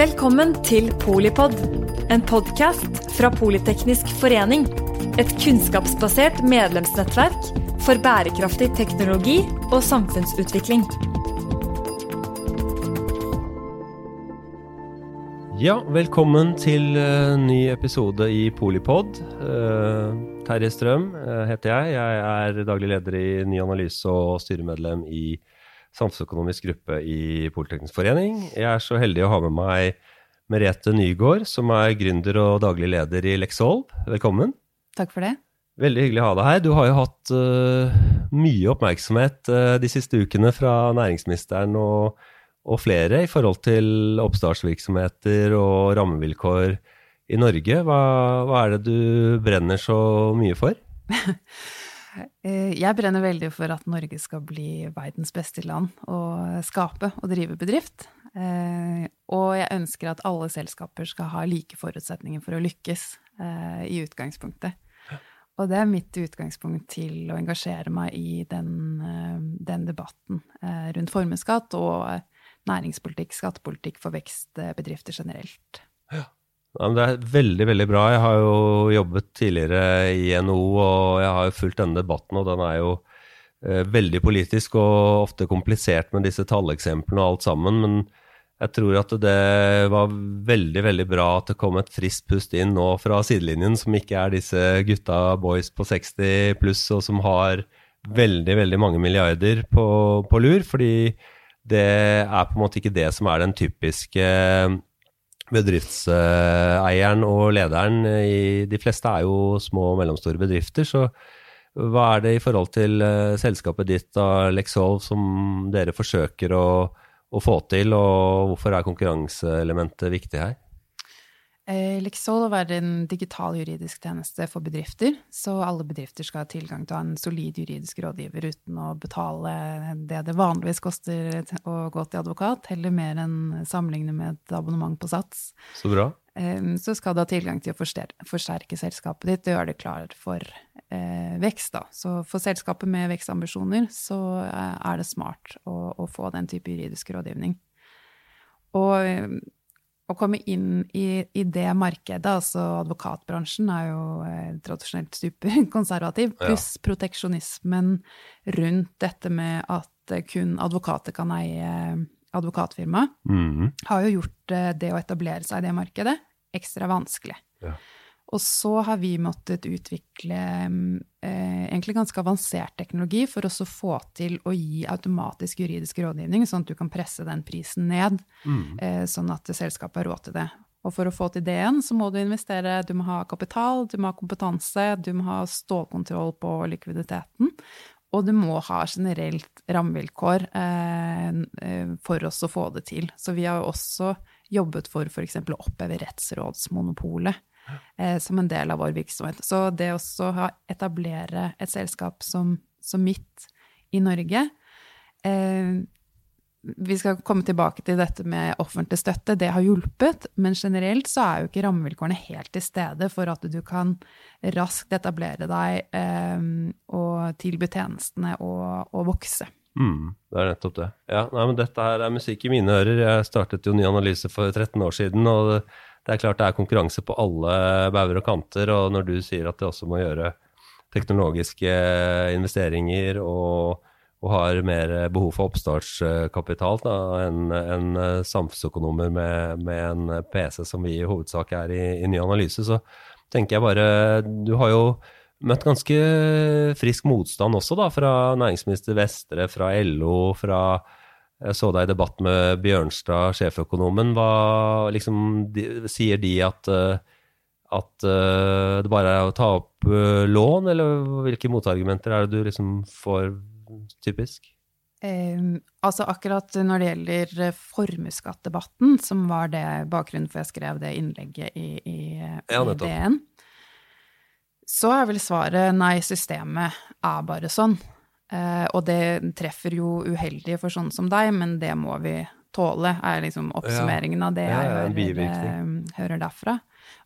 Velkommen 0.00 0.54
til 0.64 0.86
Polipod, 1.02 1.52
en 2.08 2.22
podkast 2.24 3.10
fra 3.18 3.28
Politeknisk 3.34 4.08
forening. 4.16 4.62
Et 5.20 5.28
kunnskapsbasert 5.42 6.38
medlemsnettverk 6.40 7.50
for 7.84 8.00
bærekraftig 8.00 8.70
teknologi 8.78 9.42
og 9.68 9.82
samfunnsutvikling. 9.84 10.86
Ja, 15.60 15.76
velkommen 15.92 16.56
til 16.56 16.96
uh, 16.96 17.36
ny 17.36 17.66
episode 17.68 18.32
i 18.32 18.46
Polipod. 18.56 19.20
Uh, 19.36 20.16
Terje 20.48 20.72
Strøm 20.72 21.10
uh, 21.12 21.44
heter 21.50 21.74
jeg. 21.74 21.98
Jeg 21.98 22.24
er 22.24 22.64
daglig 22.64 22.94
leder 22.94 23.20
i 23.20 23.28
Ny 23.44 23.60
analyse 23.68 24.08
og 24.08 24.40
styremedlem 24.40 25.04
i 25.12 25.34
samfunnsøkonomisk 25.96 26.68
gruppe 26.68 27.00
i 27.02 27.50
Politeknisk 27.54 27.96
forening. 27.96 28.40
Jeg 28.54 28.68
er 28.70 28.82
så 28.82 28.98
heldig 29.00 29.26
å 29.26 29.30
ha 29.34 29.42
med 29.46 29.56
meg 29.58 30.00
Merete 30.50 30.94
Nygaard, 30.94 31.46
som 31.46 31.70
er 31.74 31.94
gründer 31.98 32.40
og 32.42 32.58
daglig 32.64 32.90
leder 32.90 33.26
i 33.26 33.36
Lexolv. 33.38 33.86
Velkommen. 34.10 34.54
Takk 34.98 35.14
for 35.14 35.26
det. 35.26 35.36
Veldig 35.80 36.08
hyggelig 36.08 36.22
å 36.22 36.28
ha 36.28 36.36
deg 36.38 36.48
her. 36.50 36.64
Du 36.64 36.72
har 36.76 36.90
jo 36.90 36.98
hatt 36.98 37.32
mye 38.34 38.72
oppmerksomhet 38.74 39.50
de 39.80 39.90
siste 39.90 40.18
ukene 40.20 40.50
fra 40.52 40.90
næringsministeren 40.96 41.78
og 41.78 42.20
og 42.68 42.80
flere 42.82 43.24
i 43.24 43.30
forhold 43.30 43.62
til 43.64 44.20
oppstartsvirksomheter 44.20 45.54
og 45.56 45.94
rammevilkår 45.98 46.74
i 47.30 47.38
Norge. 47.40 47.82
Hva, 47.86 48.00
hva 48.48 48.64
er 48.64 48.76
det 48.76 48.82
du 48.88 49.40
brenner 49.44 49.80
så 49.80 49.98
mye 50.36 50.58
for? 50.58 50.76
Eh, 52.16 52.72
jeg 52.78 52.96
brenner 52.98 53.22
veldig 53.22 53.50
for 53.54 53.70
at 53.72 53.86
Norge 53.90 54.18
skal 54.20 54.42
bli 54.46 54.88
verdens 54.94 55.32
beste 55.34 55.62
land 55.66 55.92
å 56.10 56.18
skape 56.66 57.12
og 57.20 57.30
drive 57.30 57.58
bedrift. 57.60 58.08
Eh, 58.34 59.06
og 59.34 59.48
jeg 59.58 59.70
ønsker 59.74 60.12
at 60.12 60.22
alle 60.28 60.50
selskaper 60.52 61.08
skal 61.08 61.30
ha 61.34 61.44
like 61.48 61.78
forutsetninger 61.78 62.42
for 62.44 62.56
å 62.56 62.62
lykkes 62.62 63.04
eh, 63.42 63.84
i 63.90 64.00
utgangspunktet. 64.04 64.78
Og 65.60 65.68
det 65.68 65.76
er 65.76 65.88
mitt 65.90 66.16
utgangspunkt 66.16 66.86
til 66.94 67.28
å 67.28 67.36
engasjere 67.36 67.90
meg 67.92 68.14
i 68.16 68.46
den, 68.48 68.70
den 69.60 69.82
debatten 69.84 70.38
rundt 70.96 71.12
formuesskatt 71.12 71.76
og 71.76 72.06
næringspolitikk, 72.70 73.36
skattepolitikk 73.36 74.00
for 74.00 74.14
vekstbedrifter 74.14 75.18
generelt. 75.20 75.82
Ja. 76.14 76.30
Ja, 76.78 76.86
det 76.94 77.02
er 77.02 77.22
veldig 77.32 77.66
veldig 77.66 77.86
bra. 77.90 78.02
Jeg 78.14 78.22
har 78.22 78.36
jo 78.38 78.56
jobbet 78.94 79.30
tidligere 79.34 80.12
i 80.14 80.30
NHO, 80.38 80.66
og 80.78 81.22
jeg 81.22 81.30
har 81.36 81.48
jo 81.48 81.56
fulgt 81.56 81.80
denne 81.80 81.98
debatten, 81.98 82.38
og 82.38 82.46
den 82.46 82.62
er 82.62 82.76
jo 82.78 82.92
eh, 83.66 83.82
veldig 83.90 84.20
politisk 84.22 84.76
og 84.78 85.24
ofte 85.26 85.48
komplisert 85.50 86.12
med 86.14 86.28
disse 86.28 86.46
talleksemplene 86.46 87.24
og 87.24 87.32
alt 87.32 87.46
sammen. 87.48 87.80
Men 87.82 87.96
jeg 88.62 88.74
tror 88.76 89.00
at 89.00 89.14
det 89.24 89.40
var 89.90 90.14
veldig 90.46 90.84
veldig 90.86 91.06
bra 91.10 91.26
at 91.40 91.50
det 91.50 91.58
kom 91.58 91.80
et 91.80 91.90
friskt 91.90 92.28
pust 92.30 92.54
inn 92.54 92.76
nå 92.76 92.86
fra 93.02 93.18
sidelinjen, 93.26 93.74
som 93.80 93.96
ikke 93.98 94.22
er 94.22 94.36
disse 94.36 94.64
gutta 94.86 95.18
boys 95.42 95.72
på 95.74 95.88
60 95.90 96.60
pluss, 96.60 96.84
og 96.94 97.02
som 97.02 97.18
har 97.24 97.64
veldig 98.14 98.56
veldig 98.60 98.78
mange 98.80 99.00
milliarder 99.02 99.64
på, 99.74 99.88
på 100.30 100.42
lur. 100.44 100.62
fordi 100.62 101.16
det 101.70 101.82
er 102.24 102.46
på 102.48 102.56
en 102.56 102.62
måte 102.62 102.78
ikke 102.80 102.94
det 102.94 103.10
som 103.12 103.28
er 103.28 103.42
den 103.42 103.52
typiske 103.58 104.28
bedriftseieren 105.54 107.26
og 107.26 107.50
lederen. 107.56 108.02
I, 108.06 108.66
de 108.70 108.80
fleste 108.80 109.10
er 109.10 109.26
jo 109.26 109.58
små 109.62 109.92
og 109.92 110.00
mellomstore 110.00 110.40
bedrifter. 110.40 110.86
Så 110.88 111.06
hva 111.78 112.06
er 112.16 112.24
det 112.24 112.34
i 112.36 112.42
forhold 112.42 112.72
til 112.74 112.98
uh, 113.02 113.36
selskapet 113.38 113.88
ditt 113.90 114.18
av 114.18 114.50
Lexolve 114.54 115.04
som 115.04 115.68
dere 115.70 115.94
forsøker 115.94 116.54
å, 116.56 116.66
å, 117.30 117.42
få 117.42 117.60
til, 117.70 117.94
og 117.94 118.54
hvorfor 118.54 118.74
er 118.74 118.86
konkurranseelementet 118.86 120.10
viktig 120.10 120.42
her? 120.42 120.56
Eh, 121.70 122.00
Lexolve 122.02 122.58
er 122.64 122.72
en 122.80 123.04
digital 123.06 123.54
juridisk 123.60 124.02
tjeneste 124.02 124.46
for 124.50 124.64
bedrifter, 124.64 125.14
så 125.30 125.60
alle 125.62 125.84
bedrifter 125.86 126.26
skal 126.26 126.42
ha 126.42 126.48
tilgang 126.50 126.82
til 126.82 126.96
å 126.96 126.98
ha 126.98 127.04
en 127.06 127.20
solid 127.20 127.60
juridisk 127.62 128.00
rådgiver 128.02 128.48
uten 128.48 128.80
å 128.80 128.88
betale 128.98 129.52
det 130.10 130.24
det 130.26 130.34
vanligvis 130.38 130.82
koster 130.82 131.44
å 131.62 131.76
gå 131.94 132.04
til 132.08 132.22
advokat, 132.24 132.72
heller 132.72 132.94
mer 132.94 133.20
enn 133.22 133.60
sammenligne 133.68 134.14
med 134.16 134.40
et 134.40 134.56
abonnement 134.56 134.98
på 134.98 135.10
Sats. 135.12 135.52
Så 135.78 135.92
bra. 135.92 136.08
Eh, 136.34 136.72
så 136.82 136.96
skal 136.98 137.14
du 137.14 137.22
ha 137.22 137.28
tilgang 137.30 137.62
til 137.62 137.76
å 137.76 137.78
forsterke 137.78 138.80
selskapet 138.80 139.30
ditt 139.30 139.46
og 139.52 139.54
gjøre 139.54 139.70
det 139.70 139.78
klar 139.78 140.18
for 140.18 140.42
eh, 140.42 141.38
vekst. 141.44 141.76
Da. 141.76 141.84
Så 141.94 142.16
for 142.26 142.42
selskapet 142.42 142.90
med 142.90 143.12
vekstambisjoner 143.14 143.86
så 143.94 144.18
er 144.48 144.98
det 144.98 145.06
smart 145.06 145.54
å, 145.70 145.94
å 145.94 146.10
få 146.10 146.34
den 146.34 146.50
type 146.50 146.74
juridisk 146.74 147.14
rådgivning. 147.14 147.54
Og 148.74 149.38
å 150.10 150.16
komme 150.18 150.40
inn 150.50 150.82
i, 150.96 151.22
i, 151.22 151.44
det 151.44 151.68
markedet, 151.78 152.26
altså 152.26 152.62
advokatbransjen 152.80 153.70
er 153.72 153.90
jo 153.90 154.04
eh, 154.26 154.48
tradisjonelt 154.64 155.18
superkonservativ, 155.18 156.34
pluss 156.40 156.72
ja. 156.76 156.84
proteksjonismen 156.88 157.92
rundt 158.58 158.94
dette 159.02 159.32
med 159.32 159.62
at 159.70 160.16
eh, 160.16 160.24
kun 160.26 160.56
advokater 160.62 161.14
kan 161.16 161.32
eie 161.36 161.70
advokatfirma, 162.36 163.06
mm. 163.26 163.70
har 163.90 164.04
jo 164.06 164.18
gjort 164.18 164.54
eh, 164.54 164.72
det 164.78 164.92
å 164.94 165.00
etablere 165.00 165.46
seg 165.46 165.62
i 165.62 165.68
det 165.68 165.76
markedet 165.76 166.18
ekstra 166.56 166.90
vanskelig. 166.90 167.38
Ja. 167.62 167.76
Og 168.30 168.40
så 168.42 168.76
har 168.86 169.00
vi 169.02 169.16
måttet 169.18 169.66
utvikle 169.66 170.38
eh, 170.38 171.64
egentlig 171.66 171.96
ganske 171.96 172.22
avansert 172.22 172.76
teknologi 172.78 173.24
for 173.30 173.46
å 173.46 173.66
få 173.66 173.96
til 174.14 174.38
å 174.46 174.54
gi 174.54 174.84
automatisk 174.86 175.64
juridisk 175.64 175.98
rådgivning, 176.04 176.46
sånn 176.46 176.62
at 176.62 176.70
du 176.70 176.78
kan 176.78 176.92
presse 176.92 177.26
den 177.26 177.42
prisen 177.46 177.88
ned, 177.90 178.20
mm. 178.44 178.64
eh, 178.78 179.04
sånn 179.10 179.32
at 179.34 179.50
selskapet 179.50 180.04
har 180.04 180.12
råd 180.12 180.28
til 180.28 180.38
det. 180.38 180.48
Og 180.86 180.94
for 180.96 181.10
å 181.10 181.12
få 181.12 181.28
til 181.34 181.44
det 181.44 181.58
igjen, 181.58 181.82
så 181.84 181.96
må 181.98 182.08
du 182.12 182.20
investere, 182.22 182.78
du 182.88 182.94
må 182.96 183.04
ha 183.10 183.22
kapital, 183.28 183.84
du 183.90 183.98
må 183.98 184.12
ha 184.12 184.16
kompetanse, 184.16 184.86
du 185.02 185.10
må 185.18 185.26
ha 185.26 185.40
stålkontroll 185.50 186.36
på 186.40 186.54
likviditeten. 186.72 187.50
Og 188.10 188.24
du 188.26 188.32
må 188.34 188.56
ha 188.66 188.80
generelt 188.90 189.60
rammevilkår 189.70 190.48
eh, 190.56 191.28
eh 191.66 191.92
for 192.02 192.24
oss 192.26 192.40
å 192.46 192.50
få 192.50 192.70
det 192.74 192.86
til. 192.88 193.10
Så 193.18 193.34
vi 193.36 193.44
har 193.46 193.62
også 193.62 194.14
jobbet 194.50 194.88
for 194.90 195.06
f.eks. 195.06 195.36
å 195.42 195.60
oppheve 195.60 195.98
rettsrådsmonopolet 196.00 197.49
eh, 197.98 198.18
som 198.22 198.38
en 198.38 198.48
del 198.50 198.70
av 198.70 198.82
vår 198.82 198.94
virksomhet. 198.96 199.44
Så 199.44 199.68
det 199.70 199.92
å 199.94 200.50
etablere 200.70 201.52
et 201.58 201.70
selskap 201.70 202.24
som, 202.26 202.56
som 202.80 203.02
mitt 203.04 203.48
i 203.90 204.02
Norge 204.02 204.48
eh, 205.26 205.80
vi 206.62 206.96
skal 206.98 207.20
komme 207.24 207.44
tilbake 207.46 207.82
til 207.84 207.96
dette 207.96 208.24
med 208.28 208.58
offentlig 208.60 208.98
støtte. 209.00 209.36
Det 209.38 209.48
har 209.48 209.64
hjulpet, 209.64 210.26
men 210.36 210.56
generelt 210.58 211.08
så 211.08 211.22
er 211.24 211.38
jo 211.40 211.48
ikke 211.48 211.62
rammevilkårene 211.64 212.18
helt 212.26 212.50
til 212.52 212.64
stede 212.64 213.08
for 213.12 213.30
at 213.32 213.46
du 213.48 213.62
kan 213.64 213.94
raskt 214.56 214.92
etablere 214.92 215.48
deg 215.48 215.96
eh, 215.96 216.44
og 216.96 217.40
tilby 217.40 217.70
tjenestene 217.70 218.36
og, 218.44 218.92
og 218.92 219.08
vokse. 219.14 219.48
Mm, 219.78 220.10
det 220.32 220.40
er 220.42 220.50
nettopp 220.50 220.76
det. 220.76 220.88
Ja, 221.08 221.22
nei, 221.32 221.44
men 221.48 221.58
Dette 221.58 221.84
her 221.86 222.02
er 222.04 222.12
musikk 222.12 222.44
i 222.44 222.52
mine 222.52 222.74
ører. 222.82 223.04
Jeg 223.06 223.28
startet 223.28 223.66
jo 223.66 223.74
ny 223.76 223.86
analyse 223.86 224.28
for 224.32 224.50
13 224.50 224.82
år 224.84 224.96
siden. 224.96 225.30
og 225.30 225.62
det, 226.06 226.14
er 226.14 226.22
klart 226.22 226.40
det 226.40 226.48
er 226.48 226.56
konkurranse 226.56 227.04
på 227.04 227.16
alle 227.20 227.52
bauger 227.94 228.20
og 228.20 228.26
kanter, 228.26 228.72
og 228.74 228.94
når 228.94 229.06
du 229.08 229.14
sier 229.24 229.48
at 229.50 229.60
det 229.60 229.68
også 229.68 229.88
må 229.90 230.00
gjøre 230.00 230.32
teknologiske 230.94 231.74
investeringer 232.34 233.20
og, 233.22 233.78
og 234.24 234.32
har 234.34 234.62
mer 234.66 234.94
behov 235.12 235.30
for 235.36 235.50
oppstartskapital 235.50 236.82
enn 237.20 237.54
en 237.54 238.02
samfunnsøkonomer 238.26 239.12
med, 239.14 239.64
med, 239.64 239.84
en 239.92 240.26
PC 240.32 240.64
som 240.66 240.84
vi 240.86 240.98
i 240.98 241.06
hovedsak 241.06 241.54
er 241.56 241.74
i, 241.76 241.84
i 242.02 242.10
ny 242.10 242.18
analyse, 242.22 242.66
så 242.66 242.80
tenker 243.30 243.58
jeg 243.58 243.66
bare 243.68 243.88
Du 244.26 244.56
har 244.58 244.72
jo 244.74 244.84
møtt 245.46 245.64
ganske 245.64 245.96
frisk 246.76 247.06
motstand 247.08 247.56
også 247.56 247.78
da, 247.78 247.88
fra 247.92 248.12
næringsminister 248.40 248.96
Vestre, 248.98 249.46
fra 249.48 249.72
LO, 249.86 250.32
fra 250.36 250.80
jeg 251.40 251.56
så 251.56 251.70
deg 251.72 251.86
i 251.86 251.90
debatt 251.90 252.20
med 252.24 252.60
Bjørnstad, 252.64 253.36
sjeføkonomen. 253.38 254.12
Hva 254.16 254.90
liksom, 254.92 255.48
de, 255.54 255.66
sier 255.90 256.20
de 256.20 256.34
at, 256.44 256.68
eh, 256.68 257.00
at 257.80 258.06
uh, 258.06 258.80
det 258.84 258.92
bare 258.92 259.16
er 259.16 259.28
å 259.28 259.34
ta 259.36 259.52
opp 259.60 259.88
uh, 259.88 260.26
lån, 260.28 260.68
eller 260.72 261.04
hvilke 261.26 261.50
motargumenter 261.52 262.12
er 262.12 262.26
det 262.26 262.34
du 262.36 262.48
liksom 262.50 262.80
får 262.90 263.30
typisk? 264.04 264.50
Um, 265.00 265.62
altså 265.80 266.04
akkurat 266.12 266.58
når 266.60 266.82
det 266.82 266.88
gjelder 266.90 267.54
formuesskattdebatten, 267.56 268.98
som 269.00 269.24
var 269.30 269.48
det 269.54 269.64
bakgrunnen 269.88 270.28
for 270.28 270.42
jeg 270.42 270.50
skrev 270.50 270.82
det 270.82 270.92
innlegget 270.98 271.56
i, 271.56 271.80
i, 271.88 272.00
ja, 272.20 272.60
i 272.60 272.76
DN, 272.82 273.16
så 274.68 274.92
er 274.98 275.08
vel 275.08 275.22
svaret 275.22 275.72
nei, 275.74 275.96
systemet 276.04 276.76
er 277.00 277.24
bare 277.26 277.48
sånn. 277.50 277.78
Eh, 278.30 278.66
og 278.76 278.84
det 278.86 279.34
treffer 279.38 279.74
jo 279.74 280.00
uheldig 280.06 280.58
for 280.62 280.72
sånne 280.72 280.94
som 280.94 281.08
deg, 281.10 281.32
men 281.34 281.58
det 281.62 281.72
må 281.78 281.96
vi 282.02 282.20
tåle, 282.54 282.96
er 283.06 283.22
liksom 283.22 283.50
oppsummeringen 283.58 284.22
av 284.26 284.34
det 284.34 284.46
jeg 284.48 284.66
ja, 284.66 284.82
hører, 284.90 285.20
eh, 285.24 285.94
hører, 285.98 286.20
derfra. 286.22 286.56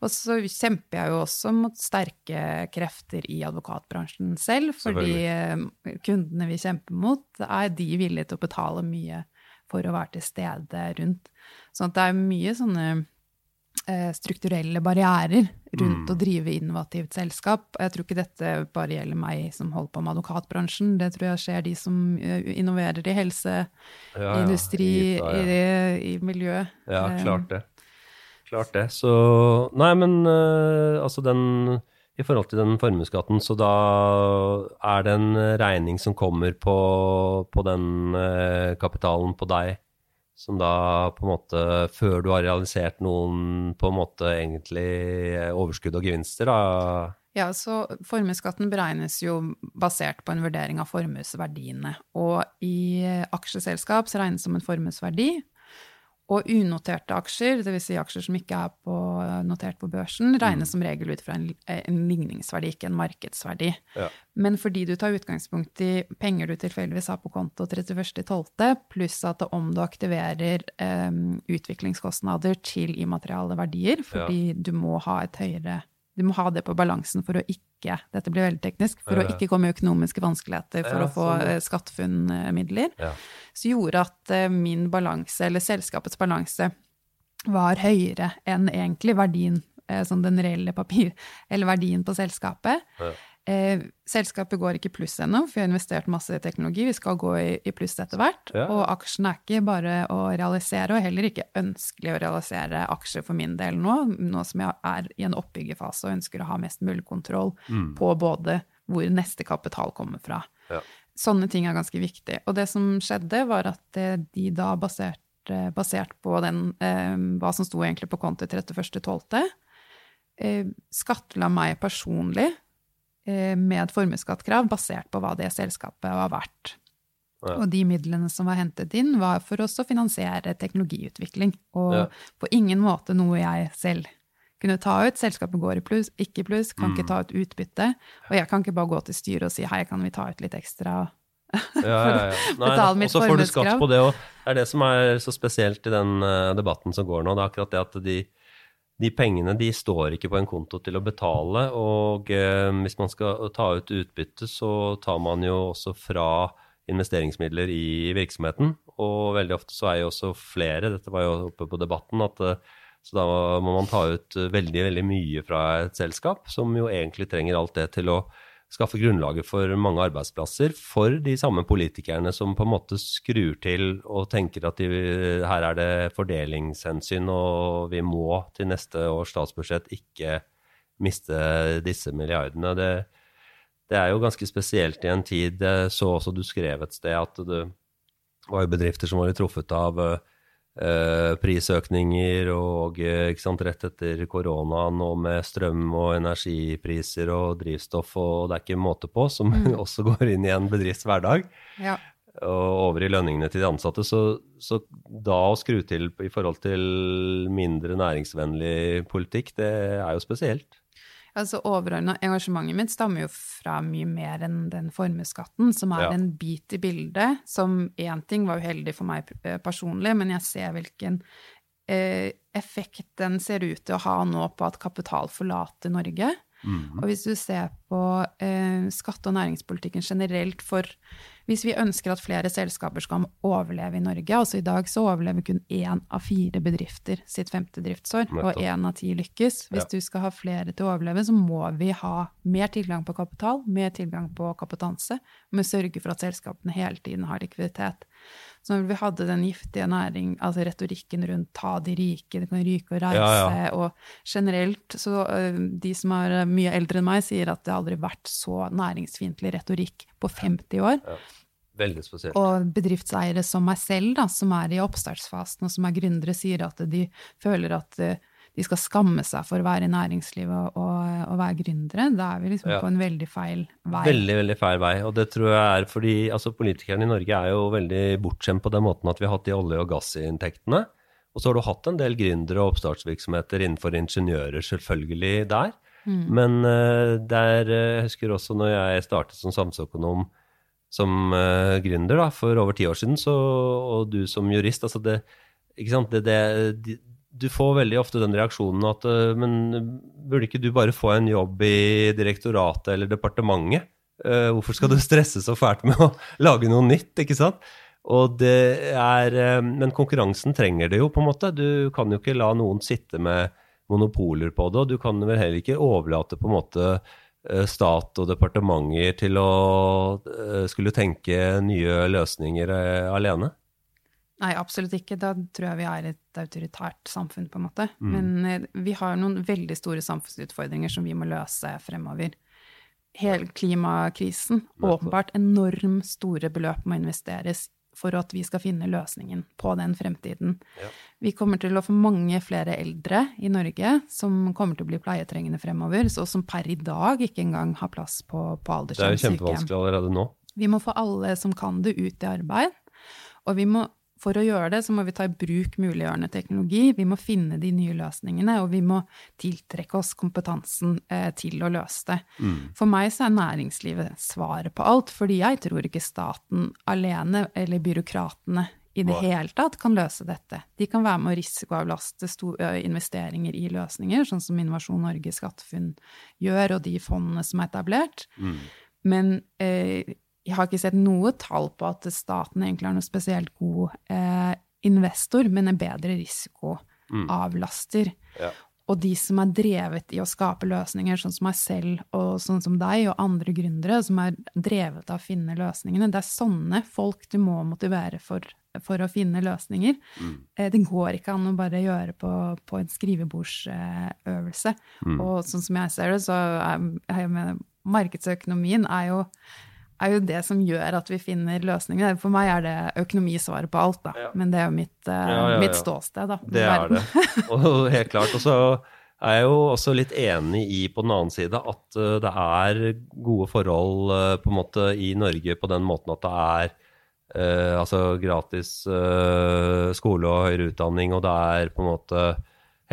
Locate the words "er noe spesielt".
382.91-383.53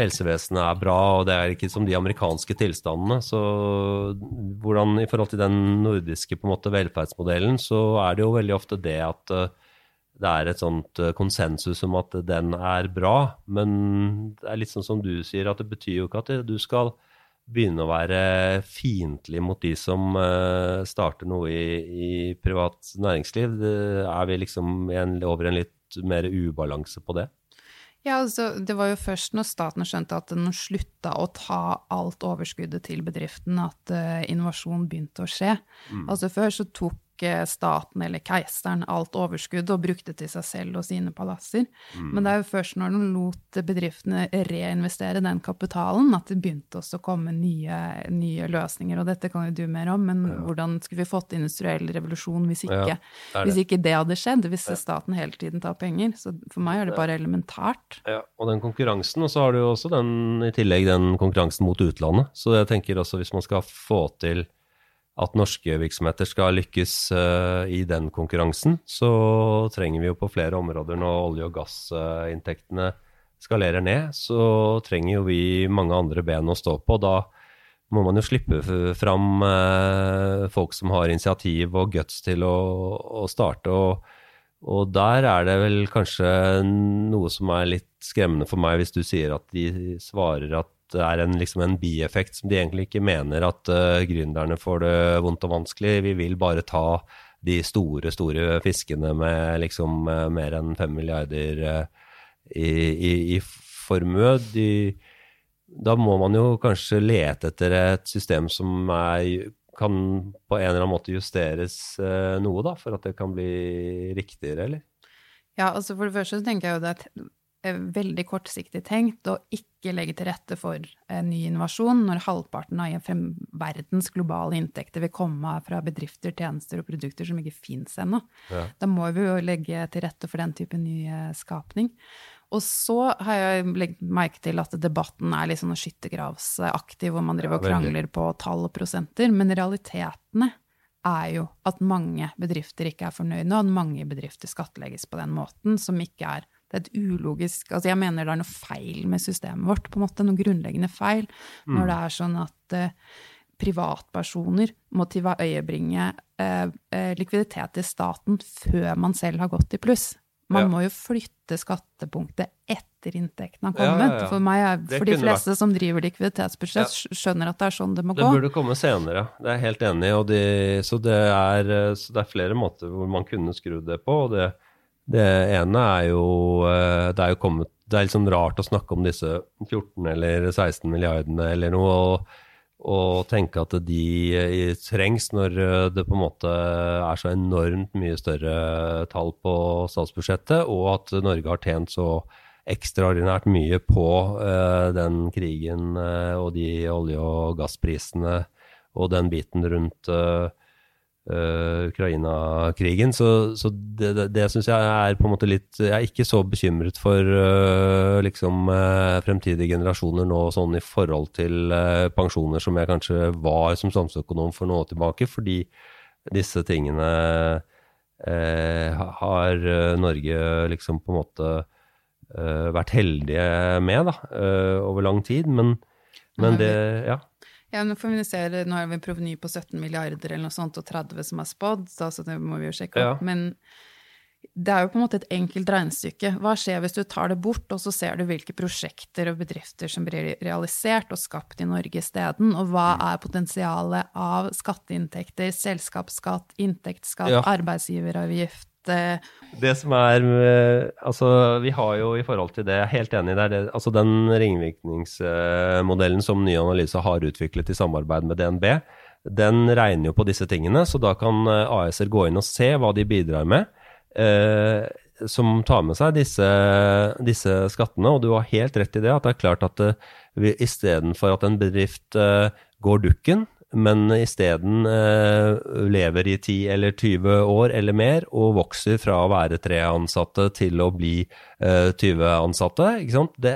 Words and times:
helsevesenet 0.01 0.62
er 0.63 0.79
bra, 0.81 0.98
og 1.20 1.25
det 1.29 1.36
er 1.36 1.53
ikke 1.53 1.70
som 1.72 1.86
de 1.88 1.96
amerikanske 1.98 2.55
tilstandene. 2.60 3.20
Så 3.24 3.39
hvordan 4.63 5.01
i 5.01 5.08
forhold 5.10 5.31
til 5.34 5.41
den 5.41 5.58
nordiske 5.86 6.38
måte, 6.48 6.74
velferdsmodellen, 6.74 7.60
så 7.62 7.81
er 8.05 8.17
det 8.17 8.25
jo 8.25 8.36
veldig 8.36 8.55
ofte 8.58 8.79
det 8.81 9.00
at 9.05 9.36
uh, 9.36 9.48
det 10.22 10.31
er 10.31 10.51
et 10.51 10.62
sånt 10.62 11.01
uh, 11.01 11.13
konsensus 11.17 11.84
om 11.88 11.98
at 12.01 12.20
den 12.27 12.55
er 12.58 12.91
bra. 12.93 13.15
Men 13.48 13.72
det 14.41 14.51
er 14.51 14.62
litt 14.62 14.74
sånn 14.74 14.88
som 14.88 15.03
du 15.03 15.22
sier, 15.27 15.50
at 15.51 15.63
det 15.63 15.70
betyr 15.72 16.01
jo 16.01 16.10
ikke 16.10 16.25
at 16.25 16.34
du 16.48 16.58
skal 16.62 16.93
begynne 17.51 17.84
å 17.84 17.89
være 17.89 18.62
fiendtlig 18.63 19.41
mot 19.43 19.60
de 19.63 19.74
som 19.79 20.15
uh, 20.15 20.88
starter 20.88 21.29
noe 21.29 21.50
i, 21.51 21.67
i, 21.81 22.10
privat 22.39 22.93
næringsliv. 23.01 23.60
Er 24.05 24.25
vi 24.29 24.41
liksom 24.46 24.89
over 25.27 25.50
en 25.50 25.62
litt 25.63 26.01
mer 26.08 26.29
ubalanse 26.29 27.03
på 27.03 27.17
det? 27.17 27.27
Ja, 28.08 28.17
altså, 28.24 28.55
Det 28.60 28.74
var 28.77 28.89
jo 28.89 28.98
først 28.98 29.36
når 29.38 29.46
staten 29.46 29.86
skjønte 29.86 30.17
at 30.17 30.34
den 30.34 30.50
slutta 30.55 31.13
å 31.22 31.27
ta 31.38 31.62
alt 31.93 32.25
overskuddet 32.25 32.88
til 32.89 33.03
bedriften, 33.05 33.60
at 33.62 33.93
uh, 33.93 34.24
innovasjon 34.25 34.88
begynte 34.89 35.25
å 35.25 35.29
skje. 35.29 35.58
Mm. 35.91 36.08
Altså 36.10 36.31
Før 36.34 36.53
så 36.55 36.65
tok 36.65 36.98
staten 37.49 38.01
eller 38.05 38.21
keiseren 38.25 38.85
alt 38.89 39.15
overskudd 39.17 39.69
og 39.73 39.83
brukte 39.83 40.15
til 40.17 40.29
seg 40.31 40.45
selv 40.47 40.79
og 40.81 40.85
sine 40.87 41.13
palasser. 41.15 41.67
Mm. 41.95 42.09
Men 42.13 42.25
det 42.25 42.31
er 42.31 42.41
jo 42.41 42.47
først 42.51 42.77
når 42.81 42.95
de 42.95 43.01
lot 43.13 43.59
bedriftene 43.67 44.25
reinvestere 44.49 45.23
den 45.23 45.41
kapitalen, 45.43 46.11
at 46.17 46.31
det 46.31 46.39
begynte 46.41 46.81
også 46.81 46.99
å 46.99 47.03
komme 47.05 47.33
nye, 47.35 47.79
nye 48.13 48.49
løsninger. 48.51 49.01
Og 49.01 49.09
dette 49.09 49.31
kan 49.33 49.49
jo 49.49 49.55
du 49.61 49.63
mer 49.71 49.91
om, 49.93 50.05
men 50.07 50.23
ja. 50.29 50.37
hvordan 50.47 50.77
skulle 50.83 51.03
vi 51.03 51.09
fått 51.09 51.35
industriell 51.37 51.89
revolusjon 51.91 52.47
hvis 52.49 52.65
ikke, 52.67 52.81
ja, 52.93 52.97
det 53.35 53.45
hvis 53.47 53.61
ikke 53.65 53.81
det 53.81 53.95
hadde 53.97 54.17
skjedd? 54.19 54.47
Hvis 54.51 54.69
ja. 54.71 54.77
staten 54.79 55.17
hele 55.17 55.37
tiden 55.37 55.63
tar 55.63 55.77
penger? 55.81 56.15
Så 56.19 56.35
for 56.53 56.63
meg 56.65 56.81
er 56.81 56.91
det 56.91 56.97
bare 56.97 57.17
elementært. 57.19 58.01
Ja, 58.09 58.21
og 58.41 58.49
den 58.51 58.63
konkurransen, 58.63 59.25
og 59.25 59.33
så 59.33 59.45
har 59.45 59.55
du 59.55 59.61
jo 59.61 59.73
også 59.73 59.91
den, 59.93 60.41
i 60.47 60.53
tillegg 60.55 60.87
den 60.89 61.13
konkurransen 61.21 61.67
mot 61.67 61.81
utlandet. 61.81 62.31
Så 62.37 62.55
jeg 62.57 62.69
tenker 62.71 62.99
også 63.01 63.21
hvis 63.21 63.33
man 63.35 63.45
skal 63.45 63.63
få 63.65 64.05
til 64.21 64.45
at 65.20 65.36
norske 65.36 65.75
virksomheter 65.82 66.27
skal 66.30 66.56
lykkes 66.56 66.94
uh, 67.12 67.68
i 67.68 67.84
den 67.88 68.10
konkurransen, 68.13 68.80
så 68.88 69.12
trenger 69.74 70.03
vi 70.03 70.12
jo 70.12 70.18
på 70.20 70.32
flere 70.32 70.58
områder 70.60 71.00
når 71.00 71.25
olje- 71.25 71.50
og 71.50 71.58
gassinntektene 71.60 72.94
skalerer 73.41 73.84
ned, 73.84 74.15
så 74.15 74.80
trenger 74.86 75.18
jo 75.18 75.27
vi 75.27 75.41
mange 75.72 75.98
andre 75.98 76.24
ben 76.25 76.50
å 76.50 76.58
stå 76.58 76.77
på. 76.86 76.98
Da 77.01 77.18
må 77.91 78.06
man 78.06 78.20
jo 78.20 78.24
slippe 78.24 78.62
fram 78.98 79.44
uh, 79.44 80.48
folk 80.53 80.75
som 80.77 80.94
har 80.96 81.12
initiativ 81.12 81.75
og 81.75 81.94
guts 81.98 82.22
til 82.24 82.46
å, 82.48 82.56
å 83.24 83.27
starte. 83.32 83.74
Og, 83.74 84.13
og, 84.63 84.94
der 84.96 85.27
er 85.27 85.48
det 85.50 85.58
vel 85.65 85.82
kanskje 85.91 86.30
noe 86.63 87.32
som 87.34 87.51
er 87.58 87.74
litt 87.74 87.89
skremmende 88.01 88.48
for 88.50 88.62
meg, 88.62 88.80
hvis 88.80 88.96
du 88.96 89.01
sier 89.03 89.36
at 89.36 89.50
de 89.51 89.98
svarer 90.01 90.56
at 90.62 90.72
det 90.93 91.01
er 91.05 91.24
en, 91.24 91.38
liksom 91.39 91.63
en 91.65 91.77
bieffekt 91.81 92.38
som 92.38 92.51
de 92.51 92.60
egentlig 92.60 92.88
ikke 92.88 93.03
mener 93.03 93.45
at 93.48 93.71
uh, 93.71 94.01
gründerne 94.07 94.57
får 94.60 94.83
det 94.83 94.98
vondt 95.25 95.48
og 95.48 95.53
vanskelig. 95.55 95.95
Vi 96.07 96.13
vil 96.19 96.38
bare 96.39 96.65
ta 96.67 97.01
de 97.41 97.57
store, 97.65 98.12
store 98.13 98.60
fiskene 98.65 99.13
med 99.17 99.63
liksom 99.63 100.05
uh, 100.10 100.27
mer 100.33 100.57
enn 100.60 100.75
fem 100.79 100.93
milliarder 100.98 101.63
uh, 101.63 102.12
i, 102.51 102.69
i, 102.91 103.13
i, 103.38 103.39
formue. 103.81 104.36
De, 104.53 104.69
da 105.67 105.98
må 106.00 106.19
man 106.21 106.38
jo 106.38 106.45
kanskje 106.62 107.01
lete 107.03 107.51
etter 107.51 107.75
et 107.77 108.07
system 108.07 108.48
som 108.51 108.91
er, 108.93 109.50
kan 109.77 109.98
på 110.31 110.60
en 110.60 110.67
eller 110.67 110.83
annen 110.83 110.93
måte 110.93 111.15
justeres 111.15 111.98
noe, 112.00 112.63
da, 112.63 112.75
for 112.79 112.95
at 112.95 113.07
det 113.07 113.15
kan 113.17 113.33
bli 113.36 114.12
riktigere, 114.15 114.67
eller? 114.67 114.83
Ja, 115.60 115.74
altså 115.74 115.95
for 115.95 116.07
det 116.07 116.15
første 116.15 116.39
så 116.39 116.45
tenker 116.45 116.69
jeg 116.69 116.77
jo 116.77 116.83
det 116.86 116.93
at 116.95 117.31
veldig 117.62 118.25
kortsiktig 118.25 118.82
tenkt 118.88 119.30
å 119.30 119.38
ikke 119.53 119.94
legge 119.94 120.15
til 120.18 120.30
rette 120.30 120.58
for 120.58 120.82
eh, 120.82 121.22
ny 121.25 121.44
innovasjon 121.50 122.03
når 122.08 122.24
halvparten 122.25 122.82
av 122.82 123.10
verdens 123.62 124.10
globale 124.13 124.58
inntekter 124.58 125.03
vil 125.06 125.13
komme 125.13 125.56
fra 125.65 125.82
bedrifter, 125.86 126.34
tjenester 126.34 126.82
og 126.82 126.89
produkter 126.89 127.27
som 127.27 127.39
ikke 127.41 127.53
fins 127.53 127.98
ennå. 128.01 128.22
Ja. 128.50 128.68
Da 128.82 128.89
må 128.89 129.10
vi 129.15 129.25
jo 129.27 129.39
legge 129.46 129.86
til 129.94 130.06
rette 130.08 130.30
for 130.32 130.41
den 130.41 130.56
type 130.58 130.80
ny 130.82 131.06
skapning. 131.38 131.91
Og 132.51 132.60
så 132.65 132.98
har 133.24 133.38
jeg 133.38 133.75
legget 133.80 134.01
merke 134.03 134.41
til 134.44 134.60
at 134.60 134.74
debatten 134.84 135.32
er 135.36 135.48
litt 135.48 135.62
sånn 135.62 135.77
skyttergravsaktig, 135.77 137.13
hvor 137.13 137.24
man 137.24 137.39
driver 137.39 137.62
og 137.62 137.68
krangler 137.70 138.10
på 138.12 138.25
tall 138.41 138.65
og 138.68 138.74
prosenter, 138.75 139.32
men 139.32 139.53
realitetene 139.56 140.50
er 141.08 141.30
jo 141.34 141.46
at 141.65 141.80
mange 141.82 142.27
bedrifter 142.39 142.89
ikke 142.91 143.08
er 143.08 143.15
fornøyde, 143.15 143.50
og 143.53 143.63
at 143.63 143.72
mange 143.80 144.06
bedrifter 144.10 144.51
skattlegges 144.51 145.08
på 145.10 145.22
den 145.22 145.32
måten, 145.34 145.80
som 145.82 145.98
ikke 146.03 146.36
er 146.41 146.50
det 146.71 146.77
er 146.79 146.85
et 146.85 146.95
ulogisk 146.95 147.73
altså 147.75 147.91
Jeg 147.91 147.99
mener 147.99 148.25
det 148.25 148.31
er 148.33 148.39
noe 148.39 148.47
feil 148.47 149.03
med 149.11 149.21
systemet 149.23 149.67
vårt, 149.67 149.91
på 149.91 149.99
en 149.99 150.05
måte, 150.05 150.25
noe 150.25 150.39
grunnleggende 150.39 150.89
feil, 150.91 151.27
mm. 151.67 151.75
når 151.75 151.91
det 151.91 151.97
er 151.97 152.15
sånn 152.15 152.37
at 152.39 152.77
uh, 152.79 153.19
privatpersoner 153.61 154.71
må 154.97 155.07
tilveiebringe 155.11 156.07
uh, 156.15 156.71
uh, 156.71 157.11
likviditet 157.19 157.75
til 157.77 157.85
staten 157.85 158.39
før 158.45 158.95
man 158.99 159.17
selv 159.17 159.43
har 159.43 159.51
gått 159.51 159.75
i 159.77 159.81
pluss. 159.81 160.13
Man 160.51 160.65
ja. 160.65 160.71
må 160.71 160.81
jo 160.83 160.91
flytte 160.91 161.55
skattepunktet 161.59 162.51
etter 162.67 163.15
inntekten 163.15 163.69
har 163.69 163.75
kommet. 163.75 164.07
Ja, 164.07 164.17
ja, 164.23 164.25
for, 164.29 164.43
meg, 164.43 164.89
for 164.91 165.07
de 165.07 165.15
fleste 165.19 165.53
vært... 165.53 165.59
som 165.61 165.75
driver 165.75 166.03
likviditetsbudsjett, 166.05 166.97
skjønner 167.15 167.51
at 167.51 167.61
det 167.61 167.69
er 167.69 167.77
sånn 167.77 167.95
det 167.95 168.03
må 168.03 168.15
det 168.15 168.25
gå. 168.25 168.33
Det 168.33 168.41
burde 168.41 168.51
komme 168.55 168.75
senere, 168.79 169.29
det 169.39 169.47
er 169.47 169.57
jeg 169.57 169.65
helt 169.67 169.85
enig 169.91 170.09
i. 170.09 170.17
De, 170.31 170.41
så, 170.87 170.99
det 171.03 171.21
så, 172.01 172.17
det 172.17 172.25
er, 172.25 172.29
flere 172.31 172.57
måter 172.57 172.91
hvor 172.91 173.09
man 173.11 173.27
kunne 173.27 173.55
skrudd 173.55 173.87
det 173.87 174.01
på. 174.03 174.17
og 174.25 174.35
det 174.35 174.51
Det 175.12 175.27
ene 175.58 175.82
er 175.98 176.06
jo 176.12 176.24
Det 177.12 177.24
er 177.24 177.34
jo 177.34 177.41
kommet 177.41 177.72
Det 177.89 177.98
er 177.98 178.06
litt 178.08 178.13
sånn 178.13 178.30
rart 178.32 178.62
å 178.62 178.65
snakke 178.65 178.96
om 178.96 179.03
disse 179.03 179.41
14 179.68 180.08
eller 180.13 180.48
16 180.51 180.88
milliardene 180.91 181.51
eller 181.56 181.74
noe. 181.74 181.91
og 181.91 182.39
og 182.82 183.27
tenke 183.30 183.62
at 183.62 183.75
de 183.86 184.74
trengs 184.82 185.27
når 185.38 185.58
det 185.94 186.01
på 186.08 186.15
en 186.15 186.24
måte 186.24 186.50
er 186.50 187.20
så 187.22 187.30
enormt 187.30 187.94
mye 187.94 188.18
større 188.18 189.06
tall 189.12 189.36
på 189.38 189.53
statsbudsjettet, 189.91 190.65
og 190.65 190.88
at 190.96 191.13
Norge 191.22 191.46
har 191.46 191.62
tjent 191.62 191.94
så 191.94 192.24
ekstraordinært 192.70 193.48
mye 193.50 193.80
på 193.82 194.08
uh, 194.38 194.89
den 194.96 195.27
krigen 195.34 195.96
uh, 195.98 196.38
og 196.38 196.53
de 196.58 196.88
olje- 196.91 197.22
og 197.22 197.58
gassprisene 197.62 198.41
og 198.98 199.12
den 199.13 199.32
biten 199.32 199.65
rundt 199.65 200.12
uh, 200.12 200.51
Ukraina-krigen. 201.29 203.11
Så, 203.13 203.53
så, 203.55 203.69
det, 203.69 204.09
det, 204.17 204.23
det 204.33 204.47
syns 204.49 204.67
jeg 204.71 204.87
er 204.89 205.17
på 205.19 205.27
en 205.27 205.33
måte 205.35 205.45
litt 205.45 205.77
Jeg 205.77 205.93
er 205.93 206.07
ikke 206.07 206.25
så 206.25 206.39
bekymret 206.41 206.97
for 206.97 207.21
liksom 208.25 208.65
fremtidige 209.21 209.75
generasjoner 209.75 210.25
nå 210.25 210.39
sånn 210.55 210.79
i 210.79 210.81
forhold 210.81 211.29
til 211.37 211.69
pensjoner 212.17 212.63
som 212.63 212.79
jeg 212.81 212.89
kanskje 212.89 213.29
var 213.37 213.77
som 213.77 213.93
samfunnsøkonom 213.93 214.49
for 214.55 214.71
noe 214.71 214.87
tilbake, 214.89 215.29
fordi 215.29 215.59
disse 216.33 216.65
tingene 216.65 217.11
har 218.21 219.69
Norge 220.01 220.41
liksom 220.73 220.99
på 221.05 221.13
en 221.13 221.21
måte 221.21 221.53
uh, 222.37 222.69
vært 222.75 222.93
heldige 222.95 223.47
med 223.83 224.07
da, 224.09 224.15
uh, 224.31 224.77
over 224.87 225.05
lang 225.05 225.21
tid. 225.25 225.49
Men, 225.49 225.77
men 226.41 226.57
det 226.61 226.71
Ja. 227.07 227.21
Ja, 227.71 227.85
nå, 227.87 227.95
får 227.95 228.17
vi 228.17 228.25
se, 228.27 228.41
nå 228.67 228.75
har 228.75 228.89
vi 228.91 228.99
proveny 228.99 229.37
på 229.39 229.47
17 229.47 229.79
milliarder 229.79 230.33
eller 230.33 230.49
noe 230.49 230.55
sånt, 230.55 230.79
og 230.79 230.87
30 230.87 231.23
som 231.31 231.39
er 231.39 231.47
spådd, 231.47 231.87
så 231.91 232.11
det 232.27 232.35
må 232.41 232.59
vi 232.59 232.67
jo 232.67 232.75
sjekke 232.81 232.99
opp. 232.99 233.21
Ja. 233.23 233.27
Men 233.31 233.49
det 234.57 234.73
er 234.73 234.83
jo 234.83 234.89
på 234.91 234.97
en 234.97 235.03
måte 235.05 235.19
et 235.21 235.27
enkelt 235.31 235.69
regnestykke. 235.69 236.33
Hva 236.41 236.55
skjer 236.57 236.81
hvis 236.83 236.95
du 236.97 237.03
tar 237.05 237.29
det 237.31 237.37
bort, 237.43 237.67
og 237.71 237.79
så 237.79 237.93
ser 237.93 238.17
du 238.17 238.25
hvilke 238.27 238.55
prosjekter 238.57 239.29
og 239.31 239.39
bedrifter 239.39 239.91
som 239.91 240.05
blir 240.07 240.33
realisert 240.41 241.13
og 241.13 241.21
skapt 241.21 241.61
i 241.61 241.69
Norge 241.69 242.01
isteden? 242.01 242.55
Og 242.57 242.73
hva 242.73 242.87
mm. 242.97 243.05
er 243.07 243.21
potensialet 243.23 244.17
av 244.17 244.49
skatteinntekter, 244.57 245.53
selskapsskatt, 245.55 246.57
inntektsskatt, 246.59 247.35
ja. 247.37 247.45
arbeidsgiveravgift, 247.53 248.70
det 248.85 249.73
som 249.77 249.93
er 249.93 250.23
eh, 250.25 250.89
Altså, 251.05 251.27
vi 251.63 251.73
har 251.75 251.95
jo 252.00 252.15
i 252.17 252.23
forhold 252.25 252.53
til 252.55 252.65
det, 252.67 252.79
jeg 252.79 252.88
er 252.88 252.95
helt 252.95 253.13
enig 253.19 253.35
i 253.35 253.50
det, 253.53 253.61
altså 253.73 253.93
den 253.93 254.31
ringvirkningsmodellen 254.31 256.25
som 256.25 256.43
Ny 256.45 256.57
Analyse 256.59 257.01
har 257.03 257.27
utviklet 257.27 257.69
i 257.69 257.77
samarbeid 257.77 258.27
med 258.29 258.41
DNB, 258.41 258.65
den 259.29 259.69
regner 259.77 260.09
jo 260.09 260.17
på 260.17 260.25
disse 260.25 260.47
tingene, 260.50 260.85
så 260.89 260.97
da 261.01 261.13
kan 261.19 261.45
eh, 261.45 261.75
AS-er 261.77 262.09
gå 262.09 262.25
inn 262.27 262.41
og 262.41 262.47
se 262.47 262.73
hva 262.81 262.93
de 262.97 263.05
bidrar 263.05 263.45
med. 263.50 263.69
Eh, 264.17 264.89
som 265.29 265.59
tar 265.67 265.83
med 265.85 265.97
seg 266.00 266.15
disse, 266.15 266.47
disse, 267.21 267.53
skattene, 267.73 268.15
og 268.15 268.23
du 268.23 268.31
har 268.33 268.47
helt 268.50 268.77
rett 268.79 268.97
i 268.97 269.03
det, 269.03 269.11
at 269.13 269.25
det 269.25 269.35
er 269.35 269.41
klart 269.41 269.65
at 269.65 269.83
uh, 269.83 269.93
istedenfor 270.51 271.35
at 271.35 271.45
en 271.45 271.59
bedrift 271.61 272.17
uh, 272.17 272.50
går 272.81 273.03
dukken, 273.05 273.45
men 273.71 274.09
isteden 274.17 274.85
eh, 274.89 275.59
lever 275.91 276.27
i 276.27 276.35
10 276.37 276.55
eller 276.73 276.91
20 276.91 277.45
år 277.47 277.71
eller 277.77 277.95
mer 277.95 278.25
og 278.31 278.57
vokser 278.57 278.99
fra 278.99 279.21
å 279.23 279.29
være 279.31 279.61
tre 279.63 279.79
ansatte 279.87 280.49
til 280.57 280.83
å 280.83 280.89
bli 280.95 281.21
eh, 281.23 281.91
20 281.95 282.25
ansatte. 282.33 282.89
Det, 283.37 283.55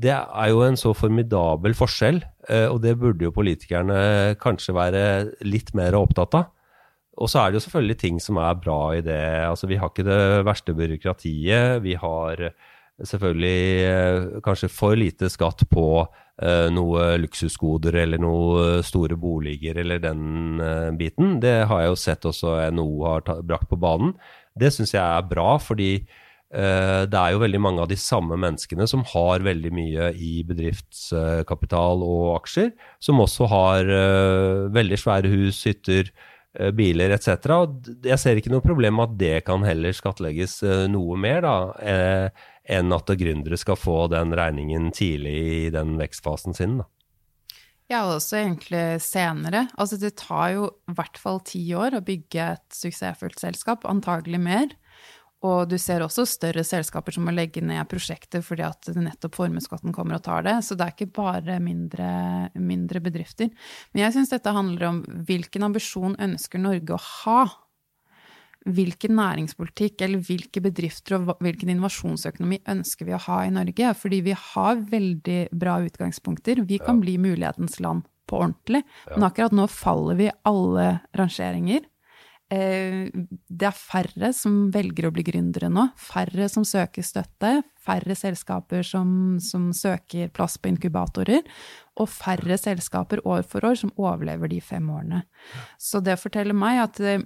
det, 0.00 0.14
er 0.16 0.48
jo 0.52 0.64
en 0.64 0.80
så 0.80 0.94
formidabel 0.96 1.76
forskjell, 1.76 2.22
eh, 2.48 2.66
og 2.70 2.80
det 2.86 2.96
burde 3.02 3.28
jo 3.28 3.36
politikerne 3.36 4.34
kanskje 4.40 4.76
være 4.76 5.04
litt 5.44 5.74
mer 5.76 5.98
opptatt 5.98 6.40
av. 6.40 6.48
Og 7.20 7.28
så 7.28 7.42
er 7.42 7.50
det 7.50 7.60
jo 7.60 7.66
selvfølgelig 7.66 8.00
ting 8.00 8.20
som 8.22 8.38
er 8.40 8.56
bra 8.56 8.80
i 8.96 9.04
det. 9.04 9.22
Altså, 9.44 9.68
vi 9.68 9.76
har 9.76 9.90
ikke 9.92 10.08
det 10.08 10.20
verste 10.46 10.72
byråkratiet. 10.72 11.82
Vi 11.84 11.98
har 12.00 12.48
selvfølgelig 13.06 13.84
eh, 13.84 14.40
kanskje 14.44 14.70
for 14.72 14.96
lite 14.98 15.30
skatt 15.32 15.64
på 15.70 15.86
noe 16.72 17.18
luksusgoder 17.20 17.98
eller 18.00 18.20
noe 18.22 18.80
store 18.86 19.18
boliger 19.20 19.76
eller 19.82 20.00
den 20.00 20.60
uh, 20.62 20.88
biten. 20.96 21.34
Det 21.42 21.66
har 21.68 21.82
jeg 21.82 21.92
jo 21.92 22.00
sett 22.00 22.24
også 22.28 22.54
NHO 22.72 23.04
har 23.04 23.26
brakt 23.44 23.68
på 23.68 23.78
banen. 23.80 24.14
Det 24.56 24.72
syns 24.72 24.94
jeg 24.94 25.04
er 25.04 25.28
bra, 25.28 25.58
fordi 25.60 25.90
uh, 26.00 27.04
det 27.04 27.20
er 27.20 27.34
jo 27.34 27.42
veldig 27.44 27.60
mange 27.60 27.84
av 27.84 27.90
de 27.92 27.98
samme 28.00 28.38
menneskene 28.40 28.88
som 28.88 29.04
har 29.12 29.44
veldig 29.44 29.74
mye 29.76 30.10
i 30.16 30.32
bedriftskapital 30.48 32.06
og 32.08 32.32
aksjer, 32.38 32.72
som 33.04 33.20
også 33.20 33.50
har 33.52 33.94
veldig 34.72 35.00
svære 35.04 35.32
hus, 35.34 35.60
hytter, 35.68 36.08
biler 36.74 37.12
etc. 37.14 37.52
Jeg 38.02 38.18
ser 38.18 38.38
ikke 38.40 38.50
noe 38.50 38.64
problem 38.64 38.96
med 38.98 39.10
at 39.10 39.18
det 39.20 39.34
kan 39.46 39.62
heller 39.62 39.94
skattlegges 39.94 40.60
noe 40.90 41.18
mer, 41.20 41.44
da 41.46 42.32
enn 42.70 42.94
at 42.94 43.12
gründere 43.18 43.58
skal 43.58 43.78
få 43.78 44.04
den 44.12 44.34
regningen 44.36 44.90
tidlig 44.94 45.36
i 45.66 45.70
den 45.74 45.96
vekstfasen 45.98 46.56
sin. 46.56 46.80
Da. 46.82 46.88
Ja, 47.90 48.04
også 48.06 48.38
egentlig 48.38 49.00
senere. 49.02 49.64
Altså 49.74 49.98
det 49.98 50.12
tar 50.20 50.52
jo 50.54 50.68
i 50.90 50.94
hvert 50.94 51.18
fall 51.18 51.40
ti 51.46 51.62
år 51.74 51.96
å 51.98 52.04
bygge 52.06 52.52
et 52.54 52.76
suksessfullt 52.76 53.40
selskap, 53.42 53.86
antagelig 53.90 54.38
mer. 54.44 54.76
Og 55.48 55.70
du 55.70 55.78
ser 55.80 56.02
også 56.04 56.26
større 56.28 56.64
selskaper 56.66 57.14
som 57.16 57.24
må 57.24 57.32
legge 57.32 57.62
ned 57.64 57.88
prosjekter 57.88 58.42
fordi 58.44 58.66
at 58.66 58.90
nettopp 58.92 59.38
formuesskatten 59.38 59.94
kommer 59.96 60.18
og 60.18 60.24
tar 60.26 60.44
det. 60.44 60.58
Så 60.66 60.76
det 60.76 60.84
er 60.84 60.92
ikke 60.92 61.14
bare 61.16 61.56
mindre, 61.64 62.10
mindre 62.60 63.00
bedrifter. 63.00 63.48
Men 63.94 64.04
jeg 64.04 64.18
syns 64.18 64.34
dette 64.34 64.52
handler 64.52 64.90
om 64.90 65.00
hvilken 65.28 65.64
ambisjon 65.70 66.18
ønsker 66.20 66.60
Norge 66.60 66.96
å 66.96 67.02
ha 67.24 67.40
hvilken 68.68 69.14
næringspolitikk 69.16 70.02
eller 70.04 70.20
hvilke 70.26 70.60
bedrifter 70.60 71.16
og 71.16 71.30
hvilken 71.40 71.70
innovasjonsøkonomi 71.72 72.60
ønsker 72.68 73.08
vi 73.08 73.14
å 73.16 73.22
ha 73.24 73.38
i 73.46 73.54
Norge? 73.54 73.94
Fordi 73.96 74.20
vi 74.26 74.36
har 74.36 74.82
veldig 74.90 75.40
bra 75.56 75.78
utgangspunkter. 75.86 76.66
Vi 76.68 76.80
kan 76.84 77.00
bli 77.00 77.16
mulighetens 77.20 77.80
land 77.80 78.04
på 78.30 78.42
ordentlig. 78.44 78.84
Men 79.14 79.26
akkurat 79.26 79.56
nå 79.56 79.66
faller 79.72 80.20
vi 80.20 80.28
alle 80.46 80.90
rangeringer. 81.16 81.88
Eh, 82.50 83.06
det 83.46 83.66
er 83.68 83.76
færre 83.76 84.32
som 84.34 84.64
velger 84.74 85.06
å 85.06 85.12
bli 85.14 85.22
gründere 85.26 85.70
nå. 85.70 85.86
Færre 85.98 86.48
som 86.50 86.66
søker 86.66 87.06
støtte. 87.06 87.60
Færre 87.80 88.16
selskaper 88.18 88.82
som, 88.86 89.38
som 89.42 89.70
søker 89.76 90.32
plass 90.34 90.58
på 90.58 90.72
inkubatorer. 90.72 91.46
Og 92.00 92.10
færre 92.10 92.58
selskaper 92.58 93.22
år 93.24 93.44
for 93.46 93.66
år 93.66 93.78
som 93.78 93.94
overlever 93.96 94.50
de 94.50 94.60
fem 94.64 94.88
årene. 94.90 95.22
Så 95.78 96.02
det 96.04 96.18
forteller 96.20 96.56
meg 96.56 96.82
at 96.82 97.00
eh, 97.04 97.22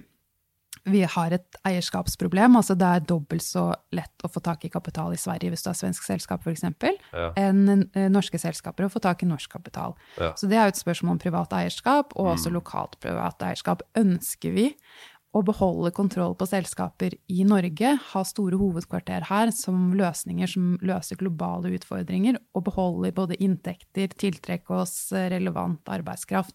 vi 0.85 1.01
har 1.09 1.33
et 1.33 1.57
eierskapsproblem. 1.65 2.57
altså 2.57 2.75
Det 2.75 2.87
er 2.87 3.07
dobbelt 3.09 3.43
så 3.43 3.71
lett 3.97 4.25
å 4.25 4.29
få 4.29 4.43
tak 4.45 4.67
i 4.67 4.71
kapital 4.73 5.15
i 5.15 5.21
Sverige 5.21 5.53
hvis 5.53 5.65
du 5.65 5.71
har 5.71 5.79
svensk 5.79 6.05
selskap 6.05 6.45
f.eks., 6.45 6.67
ja. 6.67 7.31
enn 7.41 7.89
eh, 7.95 8.11
norske 8.13 8.39
selskaper 8.41 8.87
å 8.87 8.93
få 8.93 9.01
tak 9.05 9.25
i 9.25 9.31
norsk 9.31 9.51
kapital. 9.57 9.97
Ja. 10.19 10.35
Så 10.37 10.51
det 10.51 10.59
er 10.59 10.69
jo 10.69 10.75
et 10.75 10.83
spørsmål 10.83 11.17
om 11.17 11.23
privat 11.23 11.57
eierskap, 11.57 12.13
og 12.19 12.35
også 12.35 12.53
mm. 12.53 12.59
lokalt 12.59 12.99
privat 13.01 13.47
eierskap. 13.47 13.87
Ønsker 13.97 14.55
vi 14.57 14.69
å 15.35 15.43
beholde 15.43 15.91
kontroll 15.95 16.37
på 16.39 16.47
selskaper 16.47 17.17
i 17.33 17.43
Norge, 17.47 17.97
ha 18.13 18.25
store 18.27 18.59
hovedkvarter 18.61 19.27
her 19.27 19.51
som 19.55 19.89
løsninger 19.99 20.51
som 20.51 20.75
løser 20.85 21.19
globale 21.19 21.73
utfordringer, 21.75 22.39
og 22.55 22.69
beholde 22.69 23.11
både 23.17 23.39
inntekter, 23.43 24.15
tiltrekke 24.15 24.77
oss 24.85 25.09
relevant 25.13 25.91
arbeidskraft 25.91 26.55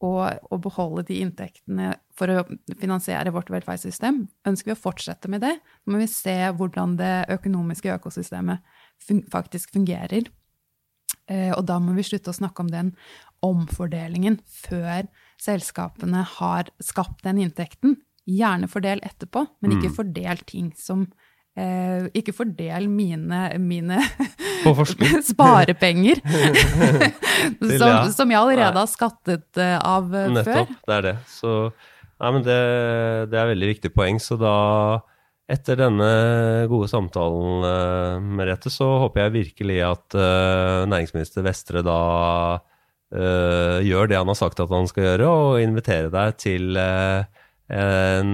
og, 0.00 0.22
og, 0.48 0.58
beholde 0.64 1.04
de 1.10 1.20
inntektene 1.20 1.92
for 2.16 2.32
å 2.32 2.44
finansiere 2.80 3.32
vårt 3.34 3.50
velferdssystem. 3.52 4.22
Ønsker 4.48 4.72
vi 4.72 4.76
å 4.76 4.82
fortsette 4.82 5.30
med 5.32 5.44
det, 5.44 5.54
så 5.60 5.92
må 5.92 6.00
vi 6.00 6.10
se 6.10 6.36
hvordan 6.56 6.96
det 7.00 7.14
økonomiske 7.36 7.92
økosystemet 7.98 8.64
fun 9.04 9.22
faktisk 9.32 9.74
fungerer. 9.76 10.30
Eh, 11.30 11.52
og 11.52 11.66
da 11.68 11.76
må 11.82 11.94
vi 11.98 12.06
slutte 12.06 12.32
å 12.32 12.36
snakke 12.36 12.64
om 12.64 12.70
den 12.72 12.94
omfordelingen 13.44 14.40
før 14.48 15.06
selskapene 15.40 16.22
har 16.36 16.70
skapt 16.84 17.24
den 17.26 17.40
inntekten. 17.46 17.96
Gjerne 18.30 18.68
fordel 18.70 19.00
etterpå, 19.02 19.46
men 19.60 19.78
ikke 19.78 19.90
mm. 19.90 19.96
fordel 19.96 20.42
ting 20.46 20.70
som 20.78 21.08
Eh, 21.58 22.06
ikke 22.14 22.32
fordel 22.32 22.86
mine, 22.88 23.40
mine 23.58 23.98
sparepenger, 25.32 26.20
som, 27.80 28.12
som, 28.14 28.30
jeg 28.30 28.38
allerede 28.38 28.78
har 28.78 28.88
skattet 28.88 29.58
uh, 29.58 29.76
av 29.82 30.12
Nettopp, 30.14 30.46
før. 30.46 30.68
det 30.86 30.96
er 30.96 31.06
det. 31.08 31.14
Så 31.32 31.54
nei, 31.66 32.30
men 32.36 32.44
det, 32.46 32.60
det 33.32 33.40
er 33.40 33.50
veldig 33.50 33.70
viktig 33.72 33.90
poeng. 33.96 34.20
Så 34.22 34.38
da, 34.40 34.54
etter 35.50 35.80
denne 35.82 36.10
gode 36.70 36.86
samtalen, 36.92 37.66
uh, 37.66 38.30
Merete, 38.38 38.70
så 38.70 38.86
håper 39.06 39.26
jeg 39.26 39.36
virkelig 39.40 39.80
at 39.90 40.20
uh, 40.20 40.86
næringsminister 40.86 41.44
Vestre 41.44 41.82
da 41.82 42.00
gjør 43.10 44.06
det 44.06 44.18
han 44.18 44.28
har 44.30 44.38
sagt 44.38 44.60
at 44.62 44.70
han 44.70 44.86
skal 44.86 45.02
gjøre, 45.02 45.28
og 45.28 45.62
invitere 45.64 46.12
deg 46.14 46.36
til 46.38 46.78
en 46.78 48.30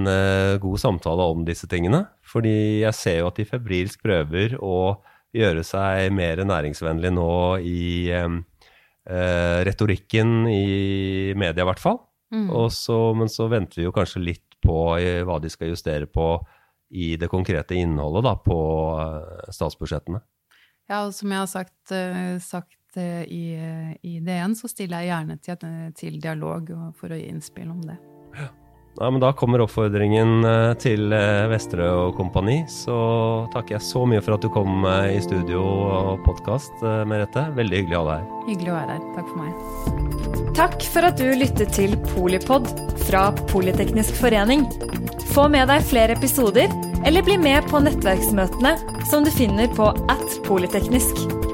god 0.60 0.80
samtale 0.82 1.28
om 1.32 1.46
disse 1.48 1.68
tingene. 1.70 2.02
Fordi 2.26 2.82
jeg 2.82 2.96
ser 2.98 3.22
jo 3.22 3.30
at 3.30 3.40
de 3.40 3.46
febrilsk 3.48 4.04
prøver 4.04 4.58
å 4.60 4.98
gjøre 5.36 5.64
seg 5.66 6.12
mer 6.16 6.42
næringsvennlig 6.48 7.12
nå 7.14 7.30
i 7.64 7.86
eh, 8.12 9.58
retorikken 9.68 10.46
i 10.50 11.32
media, 11.38 11.64
i 11.64 11.68
hvert 11.68 11.82
fall. 11.82 12.00
Mm. 12.34 12.50
Så, 12.74 12.98
men 13.16 13.30
så 13.32 13.46
venter 13.52 13.80
vi 13.80 13.86
jo 13.86 13.94
kanskje 13.94 14.24
litt 14.24 14.56
på 14.64 14.96
hva 14.96 15.38
de 15.42 15.50
skal 15.52 15.70
justere 15.70 16.08
på 16.10 16.34
i 16.96 17.14
det 17.18 17.28
konkrete 17.30 17.76
innholdet 17.78 18.24
da, 18.26 18.34
på 18.40 18.58
statsbudsjettene. 19.54 20.20
Ja, 20.86 21.04
og 21.06 21.14
som 21.16 21.32
jeg 21.32 21.42
har 21.42 21.50
sagt, 21.50 21.78
uh, 21.90 22.36
sagt 22.42 22.78
uh, 23.00 23.22
i, 23.24 23.44
i, 24.02 24.18
DN, 24.20 24.56
så 24.58 24.70
stiller 24.72 25.04
jeg 25.04 25.12
gjerne 25.12 25.40
til, 25.42 25.66
til 25.96 26.20
dialog 26.22 26.70
for 26.98 27.12
å 27.12 27.18
gi 27.18 27.28
innspill 27.32 27.72
om 27.72 27.82
det. 27.86 27.98
Ja. 28.36 28.52
Ja, 29.00 29.10
men 29.10 29.20
Da 29.20 29.32
kommer 29.32 29.60
oppfordringen 29.60 30.44
eh, 30.44 30.72
til 30.80 31.12
eh, 31.12 31.44
Vestre 31.52 31.88
og 31.92 32.16
kompani. 32.16 32.62
Så 32.70 32.96
takker 33.52 33.76
jeg 33.76 33.84
så 33.84 34.06
mye 34.08 34.22
for 34.24 34.38
at 34.38 34.44
du 34.44 34.48
kom 34.52 34.86
eh, 34.88 35.16
i 35.18 35.20
studio 35.24 35.60
og 35.66 36.24
podkast, 36.24 36.80
Merete. 37.08 37.44
Veldig 37.58 37.82
hyggelig 37.82 37.98
å 37.98 38.04
ha 38.06 38.08
deg 38.08 38.22
her. 38.24 38.44
Hyggelig 38.48 38.72
å 38.72 38.78
være 38.78 38.96
her. 38.96 39.06
Takk 39.18 39.32
for 39.32 39.42
meg. 39.44 40.52
Takk 40.56 40.86
for 40.94 41.08
at 41.10 41.20
du 41.20 41.26
lyttet 41.36 41.74
til 41.76 41.96
Polipod 42.14 42.70
fra 43.04 43.28
Politeknisk 43.52 44.16
forening. 44.16 44.64
Få 45.34 45.50
med 45.52 45.68
deg 45.68 45.84
flere 45.84 46.16
episoder, 46.16 46.72
eller 47.04 47.26
bli 47.26 47.36
med 47.40 47.68
på 47.68 47.82
nettverksmøtene 47.84 48.78
som 49.10 49.26
du 49.26 49.34
finner 49.34 49.68
på 49.76 49.92
at 50.08 50.40
polyteknisk. 50.48 51.45